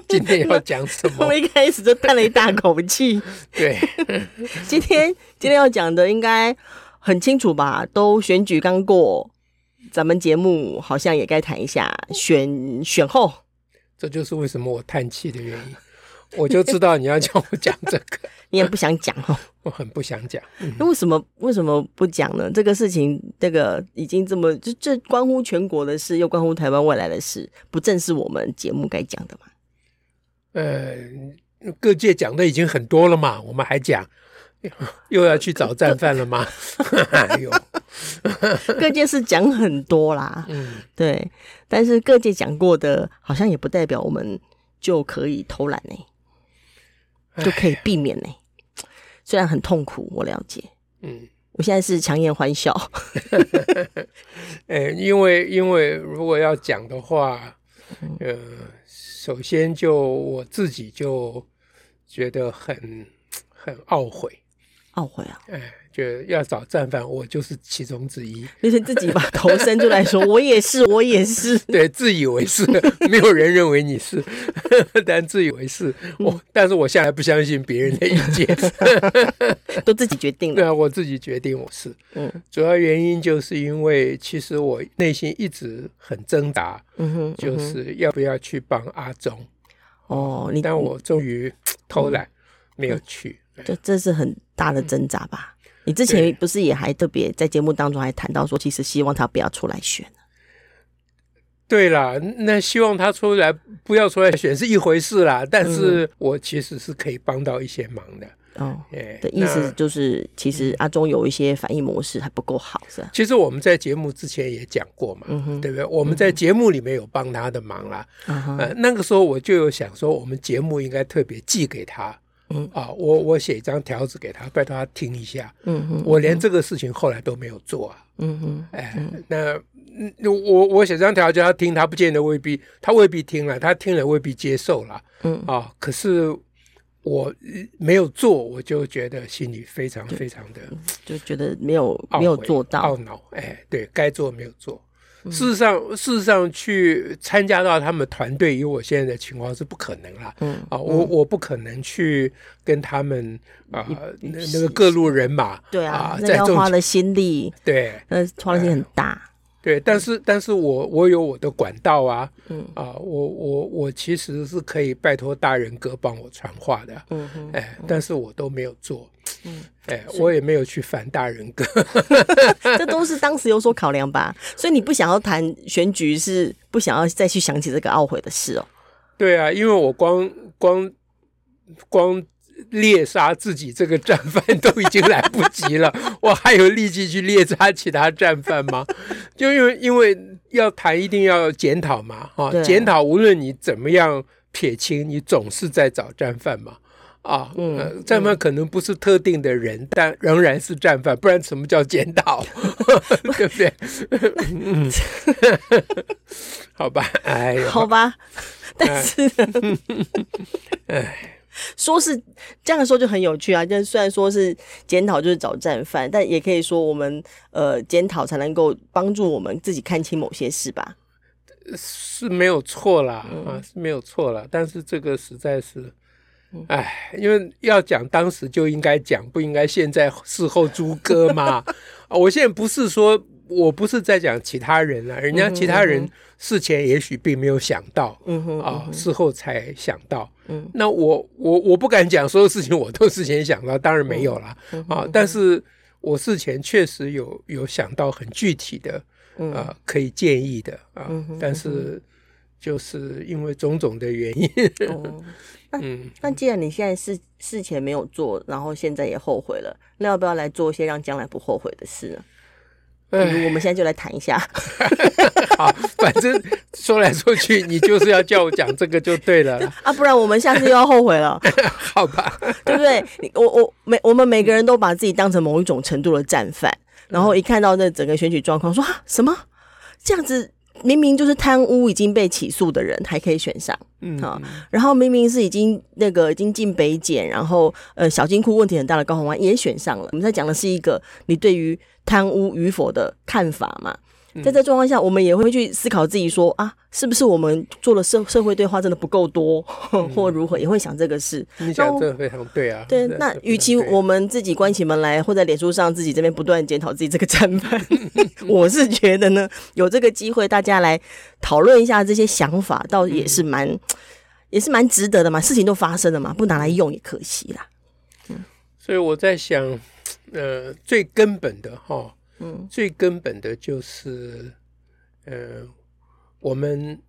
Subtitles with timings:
[0.08, 1.26] 今天要讲什么？
[1.26, 3.20] 我一开始就叹了一大口气。
[3.52, 3.78] 对，
[4.66, 5.08] 今天
[5.38, 6.54] 今天要讲的应该
[6.98, 7.86] 很清楚吧？
[7.92, 9.30] 都选举刚过，
[9.92, 13.32] 咱们节目好像也该谈一下选选后。
[13.96, 15.76] 这就是为什么我叹气的原因。
[16.36, 19.38] 我就知道你要叫我讲这个，你也不想讲哦。
[19.62, 20.42] 我很不想讲。
[20.78, 22.50] 那为什么为什么不讲呢？
[22.52, 29.46] 这个事情，这个已经这么，这这关乎全国的事，又关乎台湾未来的事，不正是我们节目该讲的吗？
[30.54, 30.96] 呃，
[31.78, 34.04] 各界讲的已经很多了嘛，我们还讲，
[35.10, 36.46] 又要去找战犯了吗？
[37.12, 37.50] 哎呦，
[38.80, 41.30] 各界是讲很多啦，嗯，对，
[41.68, 44.40] 但是各界讲过的，好像也不代表我们
[44.80, 48.28] 就可以偷懒呢，就可以避免呢。
[49.24, 50.62] 虽然很痛苦，我了解，
[51.00, 52.72] 嗯，我现在是强颜欢笑，
[54.66, 57.56] 呃，因为因为如果要讲的话，
[58.20, 58.38] 呃。
[58.86, 61.44] 首先，就我自己就
[62.06, 63.06] 觉得很
[63.48, 64.38] 很懊悔，
[64.92, 65.40] 懊悔啊！
[65.48, 68.44] 哎，就要找战犯，我就是其中之一。
[68.60, 72.66] 就是自己把头伸出来说：“我也是， 我也是。”对，自以为是，
[73.08, 74.20] 没有人认为你是，
[75.06, 75.94] 但自以为是。
[76.18, 78.44] 我，但是我现在不相信别人的意见，
[79.84, 80.56] 都自己决定了。
[80.56, 81.94] 对啊，我自己决定我是。
[82.14, 86.82] 嗯，主要原因就是因为其实我内心一直很挣扎。
[86.96, 89.38] 嗯哼，就是要不要去帮阿忠？
[90.08, 91.52] 哦，你但我终于
[91.88, 92.28] 偷懒，
[92.74, 93.38] 没有去。
[93.64, 95.53] 这这是很大的挣扎吧？
[95.84, 100.06] 你之前不是也还特别在节目当中还谈到说，其实希望他不要出来选。
[101.66, 108.26] 对啦，那希望他出来不要出来选是一回事啦，但是我其实是可以帮到一些忙的。
[108.56, 113.10] 哦，对，的意思就是，其实阿中有一些反应模式还不够好，是吧？
[113.12, 115.26] 其实我们在节目之前也讲过嘛，
[115.60, 115.84] 对不对？
[115.86, 122.16] 我们在节目里面有帮他的忙啦，呃，那个时候我就有想说，我们节目应该特别寄给他，
[122.50, 122.68] 嗯。
[122.72, 128.96] 啊，我我写一张条子给他，拜托他听一下，嗯哼，我连这个事情后来都没有做啊，嗯哼，哎，
[129.28, 129.54] 那
[130.30, 135.42] 我我写张条子叫他听，他不见得未必，他未必听了，他听了未必接受了，嗯。
[135.46, 136.36] 啊，可是。
[137.04, 137.30] 我
[137.76, 140.62] 没有做，我就觉得心里非常非常的
[141.04, 142.80] 就，就觉得没有没有做到。
[142.80, 143.22] 懊恼。
[143.32, 144.82] 哎，对该做没有做。
[145.24, 150.34] 嗯、事实上，事实上去参加到他们团队，以我现在的情况是不可能啦。
[150.40, 150.56] 嗯。
[150.68, 153.38] 啊，我我不可能去跟他们
[153.70, 153.86] 啊
[154.20, 159.30] 那那个各路人马对啊，那要花了心力对，那花的心很大。
[159.64, 169.08] 嗯对，但是但是我我有我的管道啊，嗯啊，我我我其实是可以拜托大人哥帮我传话的，嗯哼，哎，但是我都没有做，
[169.44, 171.64] 嗯，哎，我也没有去烦大人哥，
[172.76, 174.36] 这都是当时有所考量吧？
[174.54, 178.66] 所以你不想要谈选举，是不想要再去想起这个懊悔的事哦？
[179.16, 180.92] 对啊，因为我光光
[181.88, 182.22] 光。
[182.70, 188.84] 猎杀自己这个战犯都已经来不及了， 我还有力气去猎杀其他战犯吗？
[189.36, 190.16] 就因为因为
[190.50, 194.22] 要谈，一定要检讨嘛，哈，检讨无论你怎么样
[194.52, 196.76] 撇清，你总是在找战犯嘛，
[197.22, 202.44] 啊，嗯，呃、战犯可能不是特定的人，嗯、但仍然是战犯，不然什么叫检讨？
[203.36, 203.72] 对不对？
[204.52, 204.90] 嗯，
[206.72, 208.14] 好吧，哎，好吧，
[208.76, 209.30] 但是，
[210.86, 211.33] 哎。
[211.76, 212.20] 说是
[212.62, 213.64] 这样说就很有趣啊！
[213.64, 214.56] 就虽然说是
[214.86, 220.96] 检讨就是找战犯，但也可以说我们呃检讨才能够帮助我们自己看清某些事吧。
[221.76, 224.46] 是没有错啦，嗯、啊是没有错啦。
[224.50, 225.92] 但是这个实在是，
[226.68, 231.64] 哎，因为要讲当时就应该讲，不应该现在事后诸葛嘛。
[232.10, 233.24] 我现在不是说。
[233.48, 236.08] 我不是在讲其他人啊，人家其他人
[236.38, 244.56] 事前也许并没有想到，嗯哼，啊，事后才想到，嗯，那我我我不敢讲所有事情我都事前想到，当然没有了，
[244.88, 245.62] 啊，但是
[246.00, 249.02] 我事前确实有有想到很具体的，
[249.52, 252.02] 啊，可以建议的啊，但是
[252.58, 254.50] 就是因为种种的原因，
[255.72, 262.24] 嗯，那既然你现在事事前没有做，然后现在也后悔了，那要不要来做一些让将来不后悔的事呢？
[263.18, 264.38] 我们现在就来谈一下。
[265.56, 266.42] 好，反正
[266.74, 271.40] 说来说去，你就是要叫我讲这个就对了 啊，不然我们下次又要后悔了。
[271.94, 273.04] 好吧，对不对？
[273.34, 276.72] 我我每我们每个人都把自己当成某一种程度的战犯，
[277.08, 279.36] 然后一看到那整个选举状况，说啊什么
[280.02, 280.50] 这样子。
[280.82, 290.08] 明明就是贪污已经被起诉的人，还可以选上，嗯，好，然后明明是已经那个已经进北检，然后呃小金库问题很大的高虹安也选上了。
[290.10, 293.96] 我们在讲的是一个你对于贪污与否的看法嘛。
[294.42, 299.62] 在这状况下，我们也会去思考自己说啊，是不是我们做了社社会对话真的不够多，
[300.12, 301.46] 或如何，也会想这个事。
[301.58, 302.84] 你讲这个非常对啊。
[302.88, 307.80] 对，那与其我们自己关起门来，或在脸书上自己这边不断检讨自己这个战犯，
[308.48, 311.00] 我是觉得呢，有这个机会大家来
[311.40, 313.78] 讨论一下这些想法，倒也是蛮，
[314.50, 315.40] 也是蛮值得的嘛。
[315.40, 317.64] 事情都发生了嘛，不拿来用也可惜啦。
[318.30, 318.44] 嗯，
[318.80, 319.78] 所以我在想，
[320.32, 322.14] 呃，最根本的哈。
[322.38, 324.52] 嗯，最根本的就是，
[325.24, 325.62] 呃，
[326.40, 327.00] 我们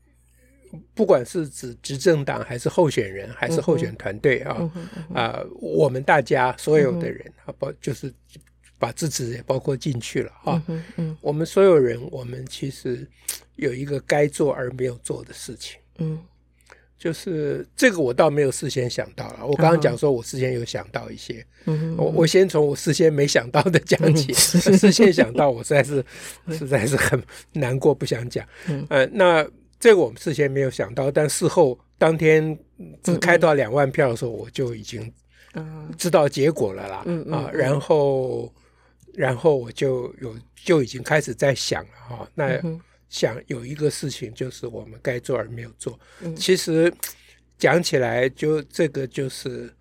[0.93, 4.71] 不管是指执政党还是候选人，还是候选团队啊，
[5.13, 8.13] 啊、呃，我们大家所有的人啊，包就是
[8.77, 10.63] 把支持也包括进去了啊。
[10.67, 13.05] 嗯嗯，我们所有人，我们其实
[13.55, 15.79] 有一个该做而没有做的事情。
[15.97, 16.23] 嗯。
[17.05, 19.45] 就是这个，我倒没有事先想到了。
[19.45, 21.45] 我刚刚讲说，我事先有想到一些。
[21.65, 24.33] 嗯，我我先从我事先没想到的讲起。
[24.33, 26.03] 事先想到，我实在是
[26.57, 27.21] 实在是很
[27.53, 28.43] 难过，不想讲。
[28.67, 29.47] 嗯，呃，那
[29.79, 32.57] 这个我们事先没有想到，但事后当天
[33.03, 35.13] 只开到两万票的时候，我就已经
[35.99, 37.03] 知道结果了啦。
[37.05, 38.51] 嗯啊，然后
[39.13, 42.27] 然后我就有就已经开始在想了哈。
[42.33, 42.59] 那。
[43.09, 45.97] 想有一个事情，就是我们该做而没有做。
[46.21, 46.91] 嗯、其实
[47.57, 49.71] 讲起来，就这个就是，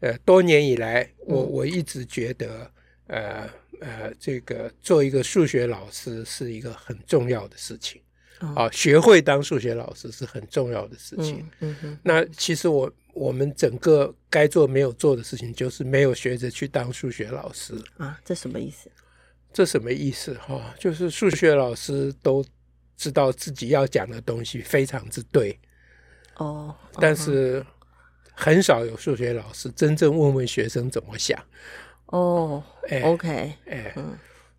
[0.00, 2.70] 呃，多年以来，我我一直觉得，
[3.08, 3.48] 呃
[3.80, 8.00] 呃，这个做一个数学老师是一个很重要的事情。
[8.38, 11.48] 啊、哦，学会当数学老师是很重要的事情。
[11.60, 17.74] 嗯嗯、那其实我我们整个该做没有做的事情，就是没有学着去当数学老师。
[17.96, 18.90] 啊，这什么意思？
[19.52, 20.34] 这什么意思？
[20.34, 22.44] 哈、哦，就是数学老师都。
[22.96, 25.58] 知道自己要讲的东西非常之对
[26.36, 27.64] 哦，但是
[28.32, 31.38] 很少有数学老师真正问问学生怎么想
[32.06, 32.62] 哦。
[32.88, 33.94] 哎，OK，哎，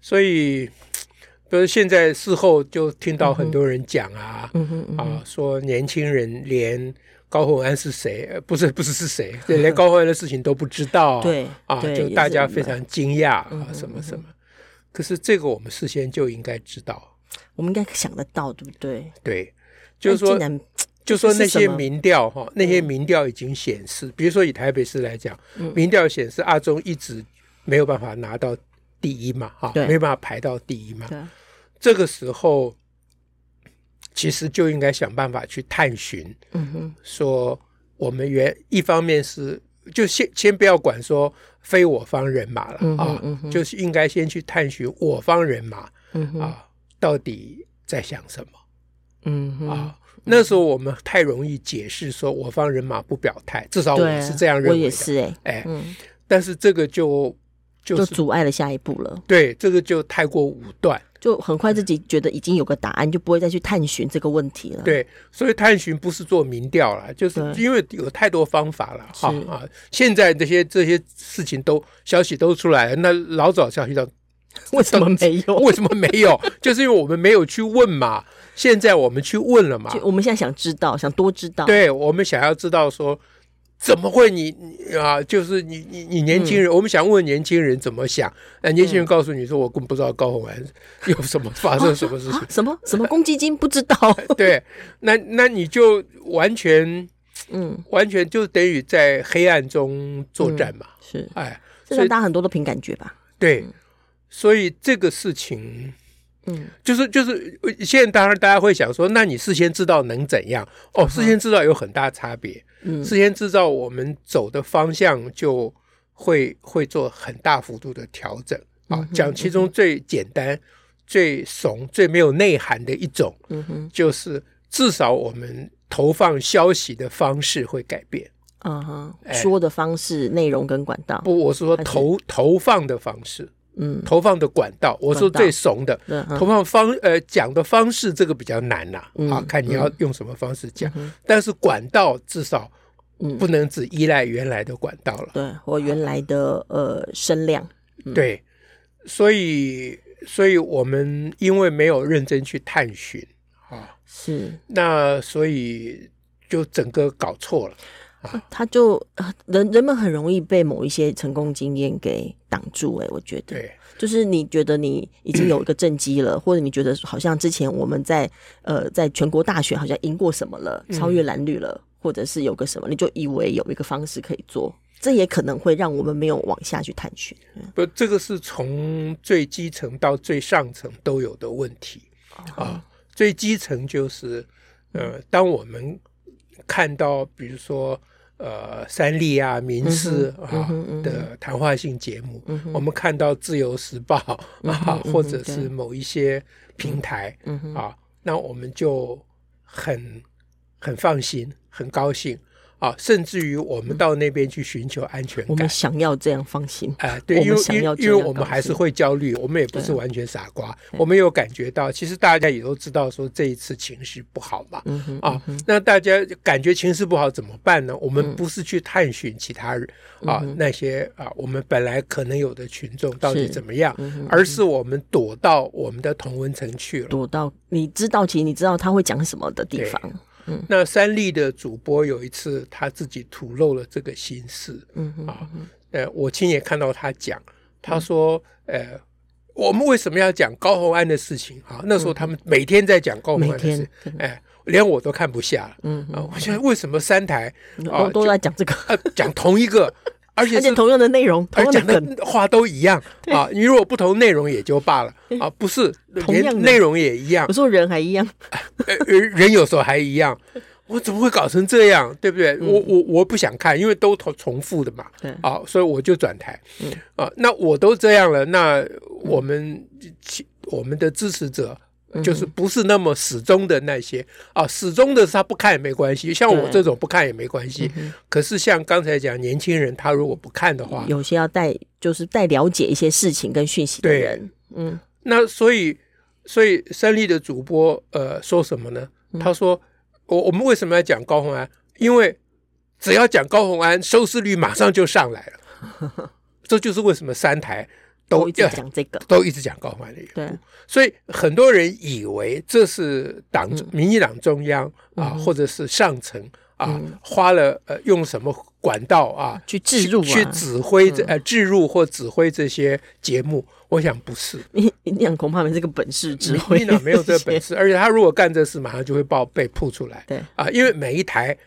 [0.01, 0.67] 所以
[1.49, 4.51] 比如现在事后就听到很多人讲啊，
[4.97, 6.93] 啊，说年轻人连
[7.29, 14.25] 高洪安是谁，不是不是是谁， 连高洪安的事情都不知道，对啊，就大家非常惊讶啊，什么什么。
[14.91, 17.16] 可是这个我们事先就应该知道。
[17.55, 19.11] 我们应该想得到，对不对？
[19.23, 19.53] 对，
[19.99, 20.39] 就是说，
[21.03, 25.39] 就说那些民调哈，那些民调已经显示，比如说以台北市来讲，
[25.73, 27.23] 民调显示阿中一直
[27.63, 28.55] 没有办法拿到
[28.99, 31.07] 第一嘛，哈，没有办法排到第一嘛。
[31.79, 32.75] 这个时候，
[34.13, 37.57] 其实就应该想办法去探寻，嗯哼，说
[37.95, 39.61] 我们原一方面是
[39.93, 46.66] 就先先不要管说非我方人马了啊，就是应该先去探寻我方人马，嗯啊。
[46.99, 48.51] 到底在想什么？
[49.25, 54.79] 嗯啊，那时候我们太容易解释说我方人马不表态，至少我是这样认为的。
[54.79, 55.95] 我也是哎，哎，嗯，
[56.27, 57.35] 但是这个就
[57.83, 59.21] 就阻碍了下一步了。
[59.27, 64.83] 对，这个就太过武断，就很快自己觉得已经有个答案，就不会再去探寻这个问题了。
[64.83, 69.05] 对，所以探寻不是做民调了，就是因为有太多方法了。
[69.13, 74.07] 哈啊，现在这些这些事情都消息都出来了，那老早消息都。
[74.73, 75.55] 为什么没有？
[75.61, 76.39] 为什么没有？
[76.61, 78.23] 就是因为我们没有去问嘛。
[78.55, 79.95] 现在我们去问了嘛。
[80.01, 81.65] 我们现在想知道，想多知道。
[81.65, 83.19] 对，我们想要知道说，
[83.79, 84.51] 怎么会你
[84.99, 85.21] 啊？
[85.21, 88.33] 就是你你你年轻人，嗯、我们想问年轻人怎么想。
[88.63, 90.65] 那，年轻人告诉你说，我根本不知道高虹安
[91.05, 93.95] 有什么发生什么事情，啊啊、什么什么公积金不知道。
[94.35, 94.63] 对，
[95.01, 97.07] 那那你就完全
[97.49, 100.87] 嗯，完全就等于在黑暗中作战嘛。
[100.87, 103.13] 嗯、是，哎，所以大家很多都凭感觉吧？
[103.37, 103.61] 对。
[103.61, 103.71] 嗯
[104.29, 105.93] 所以这个事情，
[106.45, 110.67] 嗯，就是就是，现在当然大家会想说，那你事先知道能怎样？
[110.93, 115.73] 哦，事先知道有很大差别，嗯，事先知道我们走的方向就
[116.13, 118.59] 会会做很大幅度的调整。
[118.87, 119.07] 啊。
[119.13, 120.59] 讲其中最简单、
[121.05, 128.29] 最怂、最没有内涵的一种，嗯哼，就是至少我们投放消息的方式会改变，
[128.65, 131.21] 嗯哼，说的方式、内容跟管道。
[131.23, 133.49] 不，我是说投投放的方式。
[133.79, 135.99] 嗯，投放的管道，我说最怂的
[136.37, 140.91] 投放方，呃，讲的方式这个比较难呐，啊，看你要用什么方式讲，
[141.25, 142.71] 但是管道至少
[143.39, 147.67] 不能只依赖原来的管道了，对，我原来的呃声量，
[148.13, 148.41] 对，
[149.05, 153.25] 所以所以我们因为没有认真去探寻
[153.69, 154.51] 啊，是。
[154.67, 156.09] 那所以
[156.49, 157.75] 就整个搞错了。
[158.49, 159.01] 他就
[159.45, 168.29] 人人们很容易被某一些成功经验给挡住，欸，哎，我觉得，对，就是你觉得你已经有一个政绩了，或者你觉得好像之前我们在
[168.61, 177.37] 呃在全国大选好像赢过什么了，超越蓝绿了，或者是有个什么，你就以为有一个方式可以做，这也可能会让我们没有往下去探寻。
[177.75, 182.01] 不，这个是从最基层到最上层都有的问题
[182.55, 182.83] 啊。
[183.13, 184.45] 最基层就是
[184.91, 185.99] 呃，当我们
[186.65, 187.99] 看到比如说。
[188.37, 190.69] 呃，三立啊，民视啊、
[191.03, 194.17] 的谈话性节目，嗯、我们看到《自由时报》
[194.61, 196.43] 嗯、啊， 或者是某一些
[196.75, 199.19] 平台、嗯、啊，那我们就
[199.63, 200.21] 很
[200.79, 202.37] 很放心，很高兴。
[202.79, 206.93] 啊，甚至于我们到那边去寻求安全感，我们想要这样放心。
[206.99, 214.81] 哎、呃，对，因为因为因为我们还是会焦虑，我们也不是完全傻瓜，我们有感觉到，其实大家也都知道说这一次情势不好嘛。
[214.85, 217.97] 嗯、啊、嗯，那大家感觉情势不好怎么办呢？
[217.97, 219.87] 我们不是去探寻其他人、
[220.21, 229.99] 嗯、啊，那些啊，我们本来可能有的群众到底怎么样，是而是我们躲到我们的同温层去了，躲到你知道，其实你知道他会讲什么的地方。
[230.67, 235.47] 那三立的主播有一次他自己吐露了这个心事，嗯啊，
[235.91, 237.41] 呃，我亲眼看到他讲，
[237.81, 238.99] 他说，呃，
[239.53, 241.61] 我们为什么要讲高红安的事情？
[241.67, 241.81] 啊？
[241.83, 243.89] 那时候他们每天在讲高红安的事，
[244.19, 247.53] 哎，连我都看不下了，嗯啊，我现在为什么三台
[247.91, 248.73] 啊都在讲这个，
[249.15, 249.93] 讲同一个。
[250.37, 253.01] 而且是同样的内容，而讲的话都一样
[253.31, 253.49] 啊！
[253.51, 255.91] 你如果不同内容也就罢了啊，不是
[256.27, 258.27] 连内容也一样，我说人还一样，
[259.07, 260.39] 人 人有时候还一样，
[260.85, 262.15] 我怎么会搞成这样？
[262.21, 262.51] 对不对？
[262.61, 265.05] 嗯、我我我不想看，因为都重重复的嘛，
[265.41, 266.59] 啊，所以我就转台，
[267.15, 268.85] 啊，那我都这样了，那
[269.21, 269.83] 我们
[270.67, 271.75] 我们的支持者。
[272.23, 277.91] 就是不是那么始终的那些啊，始终的是他不看也没关系，像我这种不看也没关系。
[278.29, 285.97] 可是像刚才讲年轻人，他如果不看的话，有些要带就是带了解一些事情跟讯息的人，嗯，那所以
[286.45, 289.07] 所以三立的主播呃说什么呢？
[289.39, 289.79] 他说
[290.25, 291.69] 我我们为什么要讲高洪安？
[291.97, 292.37] 因为
[292.99, 296.31] 只要讲高洪安，收视率马上就上来了。
[296.63, 297.87] 这就是为什么三台。
[298.29, 300.41] 都一直讲这个，都一直讲高虹安的缘故。
[300.41, 300.49] 对，
[300.85, 306.41] 所以很多人以为这是党、嗯、民进党中央啊、嗯，或者是上层
[306.75, 313.65] 啊、嗯，花了呃用什么管道啊去置入、啊、去指挥这、嗯、呃置入或指挥这些节目。
[313.89, 320.25] 我想不是，民进党恐怕没这个本事指挥，民进党没有这个本事，而且他如果干这事，马上就会报被曝出来。
[320.27, 320.41] 对。
[320.55, 321.57] 啊，因为每一台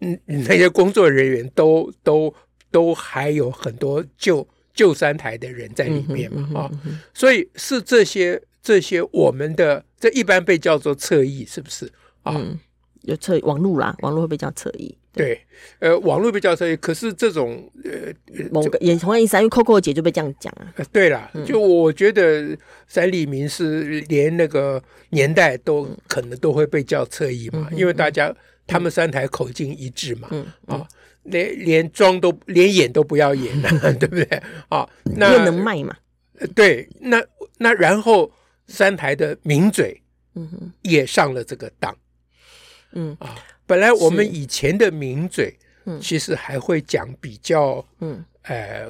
[0.00, 2.34] 嗯那些工作人员都都
[2.70, 4.46] 都还有很多旧。
[4.76, 6.70] 旧三台的人在里面嘛啊、
[7.14, 11.90] 所以是这些这些我们的这一般被叫做侧翼，是不是
[12.22, 12.34] 啊？
[12.36, 12.60] 嗯、
[13.02, 14.94] 有侧网络啦，网络会被叫侧翼。
[15.12, 15.40] 对，
[15.78, 18.12] 呃，网络被叫侧翼，可是这种呃，
[18.50, 20.70] 某个也同样意思啊，因为 Coco 姐就被这样讲啊。
[20.92, 22.54] 对了，就我觉得
[22.86, 30.28] 三立民是连那个年代都可能都会被叫侧翼嘛、嗯，因为大家、嗯、他们三台口径一致嘛，
[30.66, 30.86] 啊。
[31.26, 34.24] 连连妆都连演都不要演了， 对不对
[34.68, 34.88] 啊？
[35.04, 35.96] 那又能卖嘛？
[36.54, 37.22] 对，那
[37.58, 38.30] 那然后
[38.66, 40.00] 三台的名嘴，
[40.34, 41.96] 嗯哼，也上了这个当，
[42.92, 43.34] 嗯啊，
[43.66, 48.86] 本来我们以前的名嘴，嗯，其实还会讲比较，嗯，呃，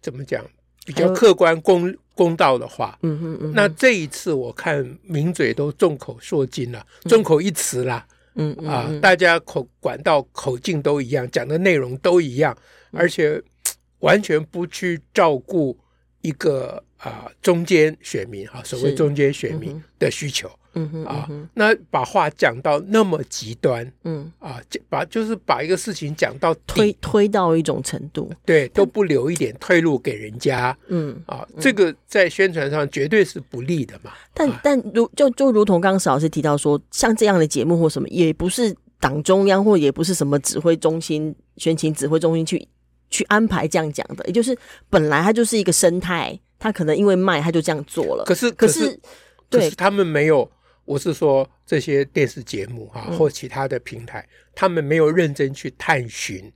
[0.00, 0.44] 怎么讲？
[0.84, 3.52] 比较客观公公道的话，嗯哼嗯。
[3.52, 8.06] 那这一次我看名嘴都众口铄金了，众口一词啦。
[8.36, 12.56] 嗯，嗯啊，大家口管道口径都一样，讲的内容都一样，
[12.92, 13.42] 而且
[13.98, 15.76] 完全不去照顾
[16.20, 20.48] 一个啊中间选民哈，所谓中间选民的需求。
[20.76, 34.12] 嗯哼，啊，那把话讲到那么极端，嗯啊，把就是把一个事情讲到推推到一种程度，对，都不留一点退路给人家，嗯啊，这个在宣传上绝对是不利的嘛。
[34.34, 42.68] 但但如就就如同刚刚史老师提到说，像这样的节目或什么，也不是党中央或也不是什么指挥中心、选情指挥中心去
[43.08, 44.54] 去安排这样讲的，也就是
[44.90, 48.24] 本来它就是一个生态，它可能因为卖，它就这样做了。
[48.26, 49.00] 可是可是
[49.48, 50.50] 对他们没有。
[50.86, 56.50] 我是说，这些电视节目哈，或其他的平台，嗯，他们没有认真去探寻。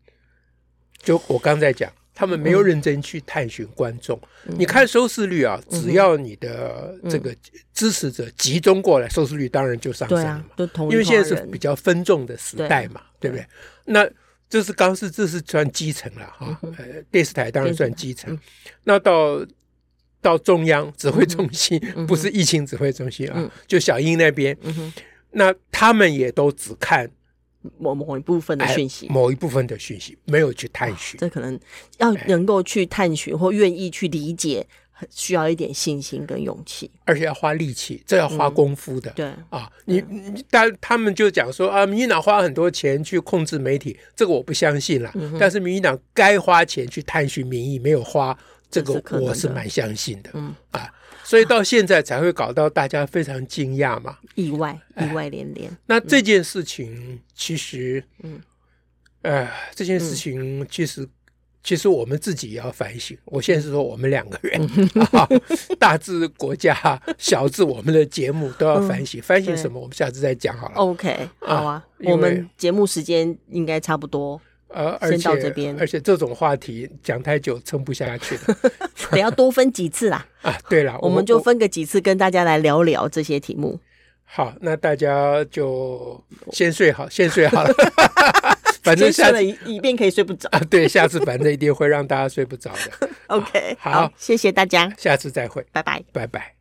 [1.02, 4.54] 就我刚才讲，他们没有认真去探寻观众，嗯。
[4.58, 7.34] 你看收视率啊，只要你的这个
[7.74, 10.44] 支持者集中过来，收视率当然就上升了
[10.90, 13.46] 因为现在是比较分众的时代嘛，对，对不对？
[13.86, 14.08] 那
[14.48, 18.38] 这是刚是这是算基层了哈，呃，电视台当然算基层。
[18.84, 19.44] 那到
[20.20, 24.92] 到中央指挥中心，嗯、不是疫情指挥中心啊，嗯、就小英那边，嗯、
[25.32, 27.10] 那他们也都只看
[27.78, 31.18] 某某一部分的讯息，某一部分的讯息，没有去探寻。
[31.18, 31.58] 这可能
[31.98, 34.66] 要能够去探寻或愿意去理解。
[35.08, 39.10] 需要一点信心跟勇气，而且要花力气，这要花功夫的。
[39.12, 39.32] 嗯、对。
[39.48, 40.04] 啊，你
[40.50, 45.10] 但他们就讲说啊，民进党花很多钱去控制媒体，这个我不相信了。
[45.14, 48.38] 嗯、但是民进党该花钱去探寻民意，没有花，
[48.70, 50.30] 这个我是蛮相信的。
[50.34, 50.88] 嗯啊，
[51.24, 55.70] 所以到现在才会搞到大家非常惊讶嘛，意外意外连连。
[55.86, 58.40] 那这件事情其实，嗯，
[59.22, 61.08] 呃，这件事情其实。
[61.62, 63.14] 其实我们自己也要反省。
[63.26, 64.66] 我现在是说我们两个人，
[65.12, 65.28] 啊、
[65.78, 66.74] 大至国家，
[67.18, 69.20] 小至我们的节目都要反省。
[69.20, 69.78] 嗯、反省什么？
[69.78, 70.76] 我们下次再讲好了。
[70.76, 71.86] OK，好啊。
[71.98, 74.40] 我们节目时间应该差不多。
[74.72, 75.76] 呃，而且这边。
[75.78, 78.56] 而且这种话题讲太久撑不下去了，
[79.10, 80.26] 得要多分几次啦。
[80.42, 83.78] 啊，对了，我们就分个几次跟大家来聊聊这些题目。
[84.24, 86.22] 好，那大家就
[86.52, 87.74] 先睡好，先睡好了。
[88.82, 93.10] 反正下了以以便可以睡不着啊，对，下次反正一定会让大家睡不着的。
[93.26, 96.54] OK，好，好，谢谢大家，下次再会，拜拜，拜拜。